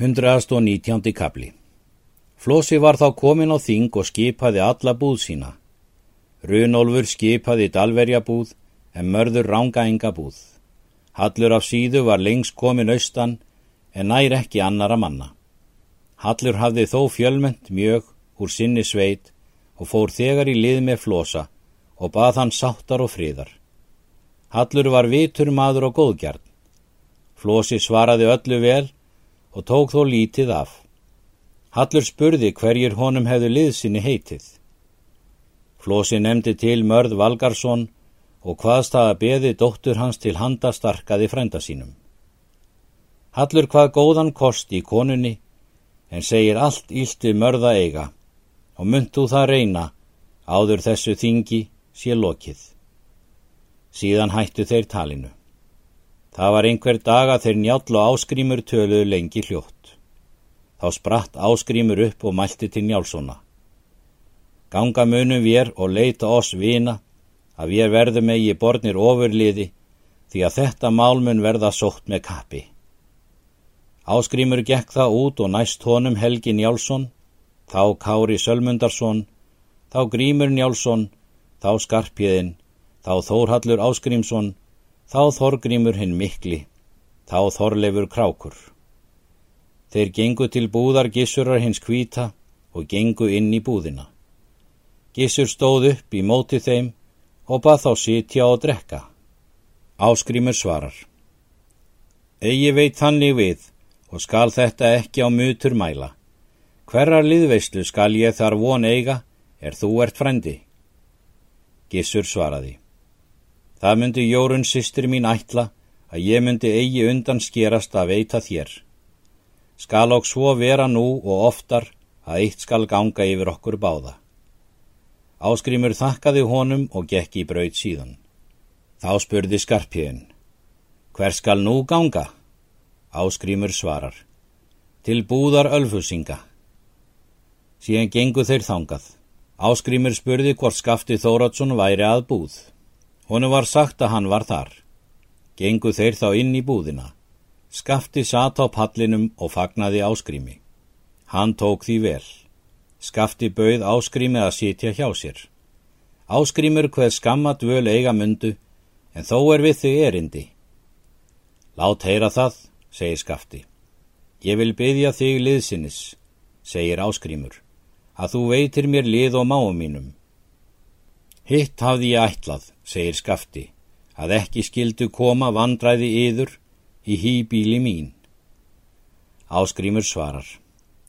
[0.00, 1.12] 119.
[1.12, 1.48] kapli
[2.38, 5.48] Flósi var þá komin á þing og skipaði alla búð sína.
[6.46, 8.52] Runolfur skipaði dalverja búð
[8.94, 10.36] en mörður rángaenga búð.
[11.18, 13.32] Hallur af síðu var lengst komin austan
[13.90, 15.32] en nær ekki annara manna.
[16.22, 18.06] Hallur hafði þó fjölmönd mjög
[18.38, 19.32] úr sinni sveit
[19.82, 21.48] og fór þegar í lið með Flósa
[21.98, 23.50] og bað hann sáttar og fríðar.
[24.54, 26.44] Hallur var vitur maður og góðgjarn.
[27.34, 28.86] Flósi svaraði öllu vel
[29.58, 30.70] og tók þó lítið af.
[31.74, 34.44] Hallur spurði hverjir honum hefðu liðsinni heitið.
[35.82, 37.88] Flósi nefndi til Mörð Valgarsson
[38.46, 41.96] og hvaðst að beði dóttur hans til handa starkaði frænda sínum.
[43.34, 45.34] Hallur hvað góðan kost í konunni
[46.10, 48.06] en segir allt ílti mörða eiga
[48.78, 49.84] og mynd þú það reyna
[50.46, 51.60] áður þessu þingi
[51.92, 52.60] sé lokið.
[53.90, 55.32] Síðan hættu þeir talinu.
[56.38, 59.96] Það var einhver dag að þeir njáll og áskrimur töluðu lengi hljótt.
[60.78, 63.34] Þá spratt áskrimur upp og mælti til njálsona.
[64.70, 67.00] Ganga munum vér og leita oss vina
[67.58, 69.66] að við verðum eigi bornir ofurliði
[70.30, 72.62] því að þetta málmun verða sótt með kappi.
[74.06, 77.08] Áskrimur gekk það út og næst honum Helgi Njálsson,
[77.66, 79.26] þá Kári Sölmundarsson,
[79.90, 81.08] þá Grímur Njálsson,
[81.58, 82.54] þá Skarpjöðin,
[83.02, 84.54] þá Þórhallur Áskrimsson,
[85.08, 86.66] þá Þorgrímur hinn mikli,
[87.28, 88.56] þá Þorleifur krákur.
[89.88, 92.32] Þeir gengu til búðar gissurar hins kvíta
[92.76, 94.10] og gengu inn í búðina.
[95.16, 96.92] Gissur stóð upp í móti þeim
[97.48, 99.00] og bað þá sitja og drekka.
[99.98, 100.94] Áskrimur svarar.
[102.44, 103.64] Egi veit þannig við
[104.12, 106.12] og skal þetta ekki á mutur mæla.
[106.88, 109.22] Hverjar liðveislu skal ég þar von eiga
[109.60, 110.54] er þú ert frendi?
[111.88, 112.76] Gissur svaraði.
[113.78, 115.68] Það myndi Jórun sýstir mín ætla
[116.10, 118.70] að ég myndi eigi undan skerast að veita þér.
[119.78, 121.86] Skal okk svo vera nú og oftar
[122.26, 124.16] að eitt skal ganga yfir okkur báða.
[125.38, 128.16] Áskrimur þakkaði honum og gekk í braut síðan.
[128.98, 130.24] Þá spurði skarpiðin.
[131.14, 132.24] Hver skal nú ganga?
[133.14, 134.16] Áskrimur svarar.
[135.06, 136.40] Til búðar ölfusinga.
[137.78, 139.06] Síðan gengu þeir þangað.
[139.58, 142.58] Áskrimur spurði hvort skafti Þóratsson væri að búð.
[143.28, 144.70] Honu var sagt að hann var þar.
[145.58, 147.12] Gengu þeir þá inn í búðina.
[147.68, 150.60] Skafti sat á pallinum og fagnaði áskrými.
[151.28, 152.24] Hann tók því vel.
[152.98, 155.44] Skafti bauð áskrými að sitja hjá sér.
[156.28, 158.54] Áskrýmur hveð skamma dvöl eiga myndu,
[159.16, 160.44] en þó er við þau erindi.
[161.76, 162.56] Lát heyra það,
[162.90, 163.60] segir Skafti.
[164.44, 165.98] Ég vil byggja þig liðsinnis,
[166.64, 167.60] segir Áskrýmur,
[168.16, 170.12] að þú veitir mér lið og máum mínum.
[171.48, 173.62] Hitt hafði ég ætlað, segir skafti,
[174.20, 176.50] að ekki skildu koma vandræði yður
[177.08, 178.10] í hýbíli mín.
[179.48, 180.44] Áskrimur svarar.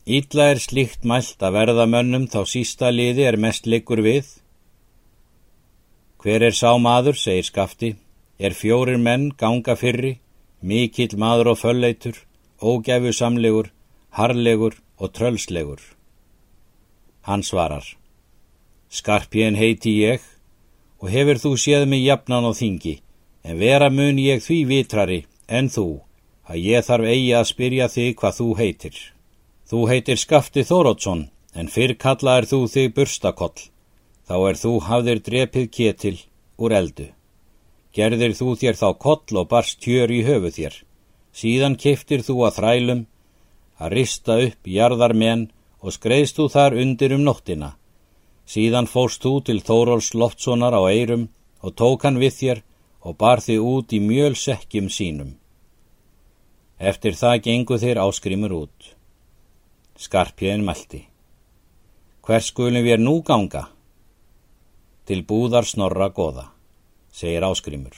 [0.07, 4.31] Ítla er slikt mælt að verða mönnum þá sísta liði er mest liggur við.
[6.23, 7.91] Hver er sá maður, segir skafti,
[8.39, 10.16] er fjórir menn ganga fyrri,
[10.63, 12.16] mikill maður og fölleitur,
[12.63, 13.73] ógæfu samlegur,
[14.16, 15.83] harlegur og trölslegur.
[17.27, 17.83] Hann svarar.
[18.89, 20.23] Skarpjén heiti ég
[21.00, 22.95] og hefur þú séð mig jafnan á þingi,
[23.45, 26.01] en vera mun ég því vitrari en þú,
[26.50, 28.97] að ég þarf eigi að spyrja þig hvað þú heitir.
[29.69, 33.69] Þú heitir Skafti Þórótsson, en fyrr kallaðir þú þig Burstakoll,
[34.27, 36.17] þá er þú hafðir drepið ketil
[36.57, 37.07] úr eldu.
[37.94, 40.75] Gerðir þú þér þá koll og barst tjör í höfu þér,
[41.33, 43.06] síðan kiftir þú að þrælum,
[43.77, 47.75] að rista upp jarðar menn og skreiðst þú þar undir um nóttina,
[48.49, 51.27] Síðan fórst þú til Þóróls Loftssonar á eirum
[51.61, 52.61] og tók hann við þér
[53.05, 55.35] og bar þið út í mjölsekkjum sínum.
[56.79, 58.93] Eftir það gengu þeir áskrimur út.
[59.99, 61.03] Skarpjöðin meldi.
[62.25, 63.67] Hvers skulum við nú ganga?
[65.05, 66.47] Til búðar snorra goða,
[67.11, 67.93] segir áskrimur.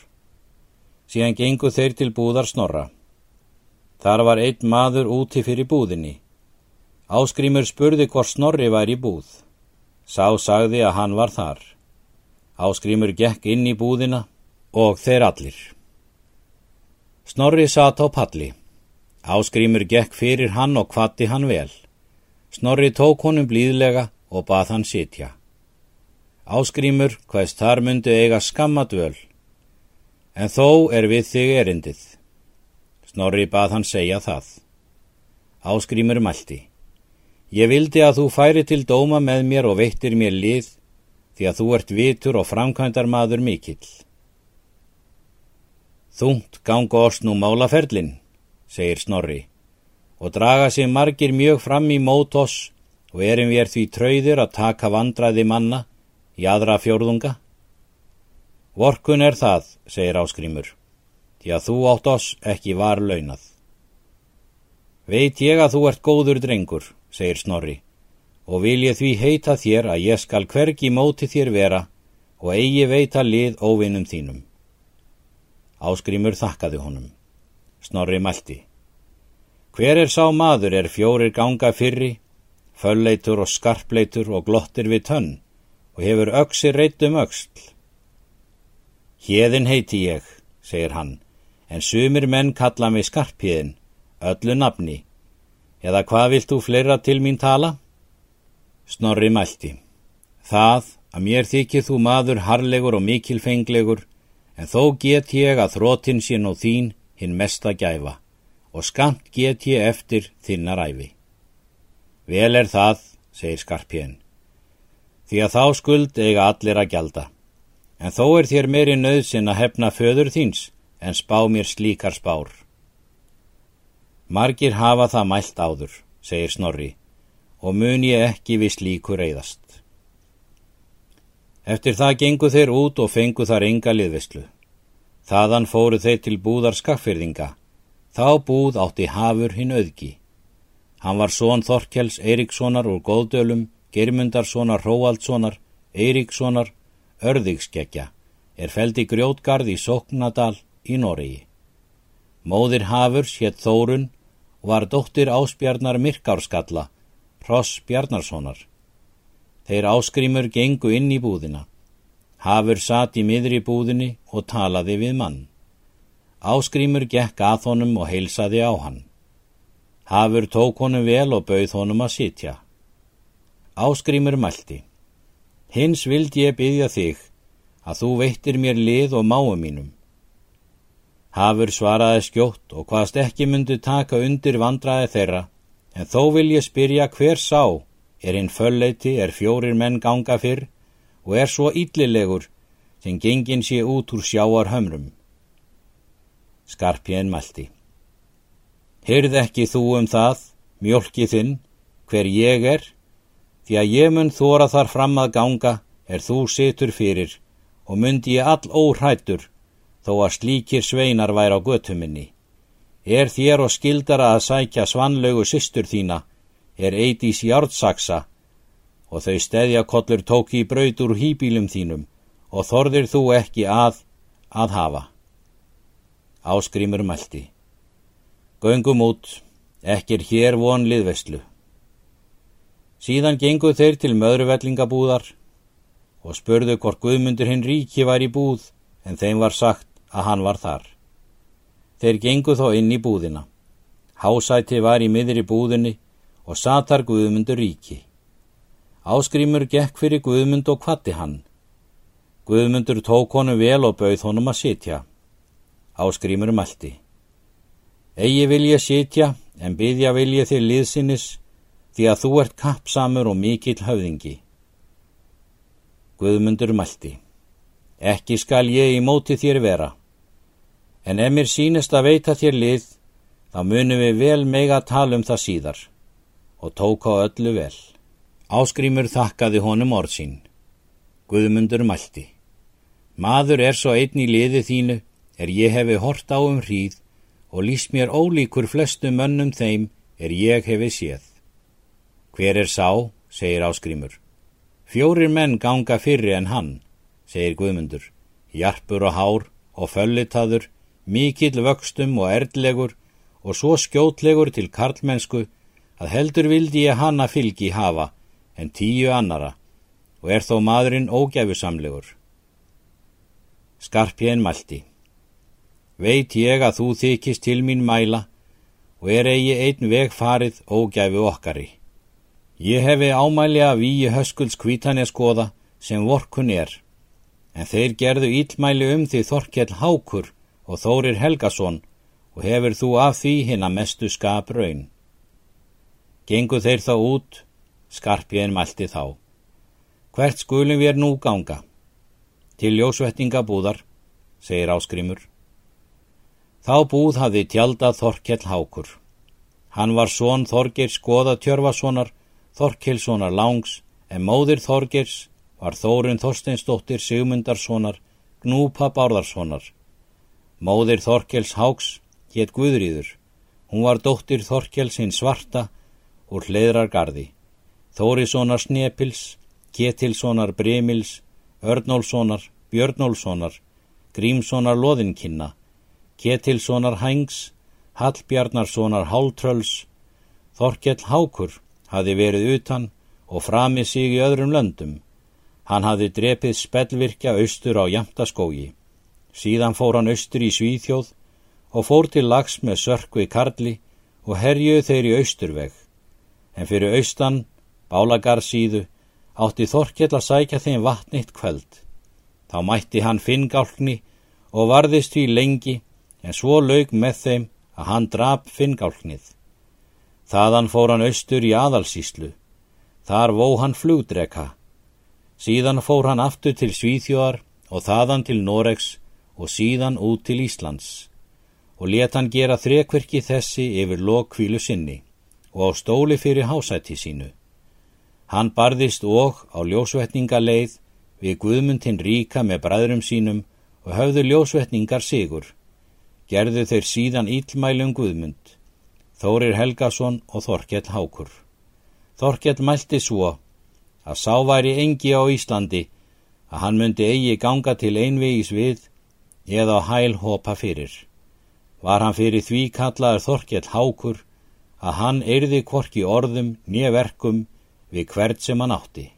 [1.07, 2.89] Síðan gengu þeir til búðar snorra.
[4.03, 6.17] Þar var einn maður úti fyrir búðinni.
[7.07, 9.27] Áskrimur spurði hvort snorri var í búð.
[10.11, 11.59] Sá sagði að hann var þar.
[12.59, 14.25] Áskrimur gekk inn í búðina
[14.75, 15.59] og þeir allir.
[17.23, 18.49] Snorri satt á palli.
[19.23, 21.69] Áskrimur gekk fyrir hann og kvatti hann vel.
[22.51, 25.29] Snorri tók honum blíðlega og bað hann sitja.
[26.43, 29.15] Áskrimur hvaðst þar myndu eiga skammadvöl.
[30.35, 32.01] En þó er við þig erindið.
[33.07, 34.43] Snorri bað hann segja það.
[35.63, 36.70] Áskrimur mælti.
[37.51, 40.69] Ég vildi að þú færi til dóma með mér og veittir mér lið
[41.35, 43.89] því að þú ert vitur og framkvæmdar maður mikill.
[46.15, 48.13] Þungt ganga oss nú málaferlin,
[48.71, 49.41] segir Snorri,
[50.19, 52.71] og draga sig margir mjög fram í mót oss
[53.11, 55.83] og erum við því trauðir að taka vandraði manna
[56.39, 57.35] í aðra fjórðunga?
[58.79, 60.71] Vorkun er það, segir áskrimur,
[61.43, 63.43] því að þú átt oss ekki var launað.
[65.09, 67.81] Veit ég að þú ert góður drengur, segir Snorri,
[68.45, 71.81] og vil ég því heita þér að ég skal hvergi móti þér vera
[72.41, 74.43] og eigi veita lið óvinnum þínum.
[75.81, 77.07] Áskrimur þakkaði honum.
[77.81, 78.61] Snorri mælti.
[79.73, 82.19] Hver er sá maður er fjórir ganga fyrri,
[82.77, 85.29] fölleitur og skarpleitur og glottir við tönn
[85.97, 87.71] og hefur öksi reitt um öksl.
[89.21, 90.25] Hjeðin heiti ég,
[90.61, 91.19] segir hann,
[91.69, 93.75] en sumir menn kalla mig skarphiðin,
[94.21, 95.01] öllu nafni,
[95.81, 97.75] eða hvað vilt þú fleira til mín tala?
[98.85, 99.75] Snorri mælti.
[100.45, 104.05] Það að mér þykir þú maður harlegur og mikilfenglegur,
[104.57, 108.17] en þó get ég að þrótin sín og þín hinn mesta gæfa
[108.71, 111.11] og skamt get ég eftir þinnar æfi.
[112.27, 113.01] Vel er það,
[113.35, 114.13] segir Skarpjén,
[115.27, 117.25] því að þá skuld eiga allir að gjalda,
[117.99, 120.69] en þó er þér meiri nöðsin að hefna föður þíns
[121.01, 122.47] en spá mér slíkar spár.
[124.31, 125.93] Margir hafa það mælt áður,
[126.23, 126.91] segir Snorri,
[127.59, 129.81] og mun ég ekki við slíku reyðast.
[131.67, 134.45] Eftir það gengu þeir út og fengu þar enga liðvistlu.
[135.27, 137.49] Þaðan fóru þeir til búðar skaffyrðinga.
[138.15, 140.13] Þá búð átti hafur hinn auðgi.
[141.03, 145.59] Hann var són Þorkjells Eiríkssonar úr Góðdölum, Germundarssonar Róaldssonar,
[145.91, 146.71] Eiríkssonar,
[147.19, 148.07] Örðigskeggja,
[148.55, 150.55] er feldi grjótgarð í Soknadal
[150.87, 151.43] í Noregi.
[152.47, 154.07] Móðir hafurs hétt Þórun
[154.61, 156.89] var dóttir áspjarnar Mirkárskalla,
[157.45, 158.57] Hross Bjarnarssonar.
[159.65, 161.65] Þeir áskrimur gengu inn í búðina.
[162.41, 165.39] Hafur satt í miðri búðinni og talaði við mann.
[166.41, 169.03] Áskrimur gekk að honum og heilsaði á hann.
[170.09, 172.55] Hafur tók honum vel og bauð honum að sitja.
[173.77, 174.81] Áskrimur mælti.
[175.71, 177.21] Hins vild ég byggja þig
[177.85, 179.93] að þú veittir mér lið og máu mínum.
[181.31, 185.41] Hafur svaraði skjótt og hvaðst ekki myndu taka undir vandraði þeirra,
[185.95, 187.63] en þó vil ég spyrja hver sá
[188.21, 190.67] er einn fölleiti er fjórir menn ganga fyrr
[191.25, 192.47] og er svo yllilegur
[193.01, 195.11] sem gengin sé út úr sjáar hömrum.
[196.67, 197.69] Skarpjén mælti.
[199.07, 200.37] Hyrð ekki þú um það,
[200.83, 201.55] mjölki þinn,
[202.11, 202.83] hver ég er,
[203.65, 205.73] því að ég mun þóra þar fram að ganga
[206.05, 207.39] er þú situr fyrir
[207.87, 209.47] og myndi ég all óhrættur
[210.05, 212.25] þó að slíkir sveinar væri á götuminni.
[213.05, 216.21] Er þér og skildara að sækja svanlögu systur þína
[216.77, 218.25] er eitís járdsaksa
[219.11, 222.05] og þau steðjakollur tóki í braut úr hýbílum þínum
[222.51, 224.01] og þorðir þú ekki að,
[224.49, 225.03] að hafa.
[226.41, 227.49] Áskrimur mælti.
[228.61, 229.41] Göngum út,
[229.81, 231.41] ekkir hér von liðveslu.
[233.01, 235.25] Síðan gengu þeir til möðruvellingabúðar
[236.21, 238.69] og spurðu hvort Guðmundur hinn ríki var í búð
[239.05, 240.83] en þeim var sagt að hann var þar.
[242.01, 243.45] Þeir gengu þó inn í búðina.
[244.21, 245.97] Hásæti var í miðri búðinni
[246.45, 248.01] og satar Guðmundur ríki.
[249.05, 251.41] Áskrimur gekk fyrir Guðmund og kvatti hann.
[252.45, 255.03] Guðmundur tók honum vel og bauð honum að sitja.
[255.97, 256.97] Áskrimur mælti.
[258.17, 261.25] Egi vil ég sitja en byggja vil ég þér liðsinnis
[261.95, 264.35] því að þú ert kappsamur og mikill höfðingi.
[266.21, 267.15] Guðmundur mælti.
[268.01, 269.89] Ekki skal ég í móti þér vera.
[271.05, 272.83] En ef mér sínist að veita þér lið,
[273.51, 275.79] þá munum við vel mega tala um það síðar
[276.61, 277.73] og tók á öllu vel.
[278.51, 280.33] Áskrimur þakkaði honum orð sín.
[281.31, 282.27] Guðmundur mælti.
[283.17, 284.97] Maður er svo einn í liði þínu
[285.41, 286.99] er ég hefi hort á um hríð
[287.49, 289.89] og lýst mér ólíkur flestu mönnum þeim
[290.21, 291.23] er ég hefi séð.
[292.37, 294.13] Hver er sá, segir Áskrimur.
[294.85, 296.71] Fjórir menn ganga fyrri en hann,
[297.25, 298.03] segir Guðmundur.
[298.53, 300.67] Jarpur og hár og föllitaður,
[301.05, 302.95] mikill vöxtum og erdlegur
[303.43, 305.45] og svo skjótlegur til karlmennsku
[306.01, 308.11] að heldur vildi ég hanna fylgi hafa
[308.57, 309.55] en tíu annara
[310.21, 312.05] og er þó maðurinn ógæfusamlegur.
[313.81, 314.83] Skarpjén mælti.
[315.97, 318.27] Veit ég að þú þykist til mín mæla
[319.01, 321.69] og er eigi einn veg farið ógæfu okkari.
[322.61, 325.49] Ég hefi ámæli að víi höskulds kvítanja skoða
[325.81, 326.69] sem vorkun er,
[327.57, 330.29] en þeir gerðu ílmæli um því Þorkjell Hákur
[330.71, 331.81] og Þórir Helgason
[332.31, 334.85] og hefur þú af því hinn að mestu skap raun.
[336.29, 337.41] Gengu þeir þá út,
[337.91, 339.17] skarpjén mælti þá.
[340.15, 341.59] Hvert skulum við nú ganga?
[342.55, 343.81] Til ljósvettingabúðar,
[344.39, 345.19] segir áskrimur.
[346.63, 348.87] Þá búð hafði tjaldað Þorkjell Hákur.
[349.75, 352.13] Hann var són Þorgeirs Goða Tjörfasonar,
[352.55, 355.27] Þorkilssonar Langs, en móðir Þorgeirs
[355.59, 357.99] var Þórun Þorsteinsdóttir Sigmundarssonar,
[358.43, 359.63] Gnúpa Bárðarssonar.
[360.61, 361.85] Móðir Þorkels Háks
[362.35, 363.07] hétt Guðrýður.
[363.73, 365.71] Hún var dóttir Þorkels hinn svarta
[366.29, 367.31] úr hliðrargarði.
[367.97, 369.39] Þórissonar Snepils,
[369.73, 371.23] Ketilssonar Brimils,
[371.65, 373.55] Örnólfssonar, Björnólfssonar,
[374.13, 375.55] Grímssonar Loðinkinna,
[376.21, 377.55] Ketilssonar Hængs,
[377.97, 379.87] Hallbjarnarssonar Háltröls,
[380.53, 381.57] Þorkell Hákur
[381.89, 382.91] hafi verið utan
[383.25, 384.99] og framið sig í öðrum löndum.
[385.65, 388.75] Hann hafi drepið spellvirkja austur á Jamtaskógi.
[389.31, 391.13] Síðan fór hann austur í Svíþjóð
[391.71, 393.77] og fór til lags með sörkvi Karli
[394.27, 395.71] og herjuð þeir í austurveg.
[396.55, 397.45] En fyrir austan,
[397.91, 398.85] Bálagarsíðu,
[399.35, 401.81] átti Þorkell að sækja þeim vatnitt kveld.
[402.51, 404.01] Þá mætti hann Finngálkni
[404.51, 405.75] og varðist því lengi
[406.21, 407.47] en svo laug með þeim
[407.79, 409.23] að hann drap Finngálknið.
[410.31, 412.33] Þaðan fór hann austur í aðalsíslu.
[413.07, 414.51] Þar vó hann flugdreka.
[415.39, 418.97] Síðan fór hann aftur til Svíþjóðar og þaðan til Noregs
[419.37, 421.09] og síðan út til Íslands.
[421.79, 425.01] Og let hann gera þrekverki þessi yfir lokvílu sinni
[425.53, 427.31] og á stóli fyrir hásætti sínu.
[428.31, 430.77] Hann barðist og á ljósvetningaleið
[431.21, 433.43] við Guðmundin ríka með bræðrum sínum
[433.85, 435.45] og höfðu ljósvetningar sigur.
[436.31, 438.55] Gerðu þeir síðan íllmælum Guðmund,
[439.19, 441.27] Þórir Helgason og Þorkjell Hákur.
[442.15, 443.37] Þorkjell mælti svo
[444.05, 445.83] að sá væri engi á Íslandi
[446.51, 448.87] að hann myndi eigi ganga til einvegis við
[449.51, 450.91] eða á hæl hopa fyrir.
[451.83, 454.21] Var hann fyrir því kallaður Þorkjell Hákur
[454.81, 457.45] að hann eirði kvorki orðum nýja verkum
[457.91, 459.11] við hvert sem hann átti.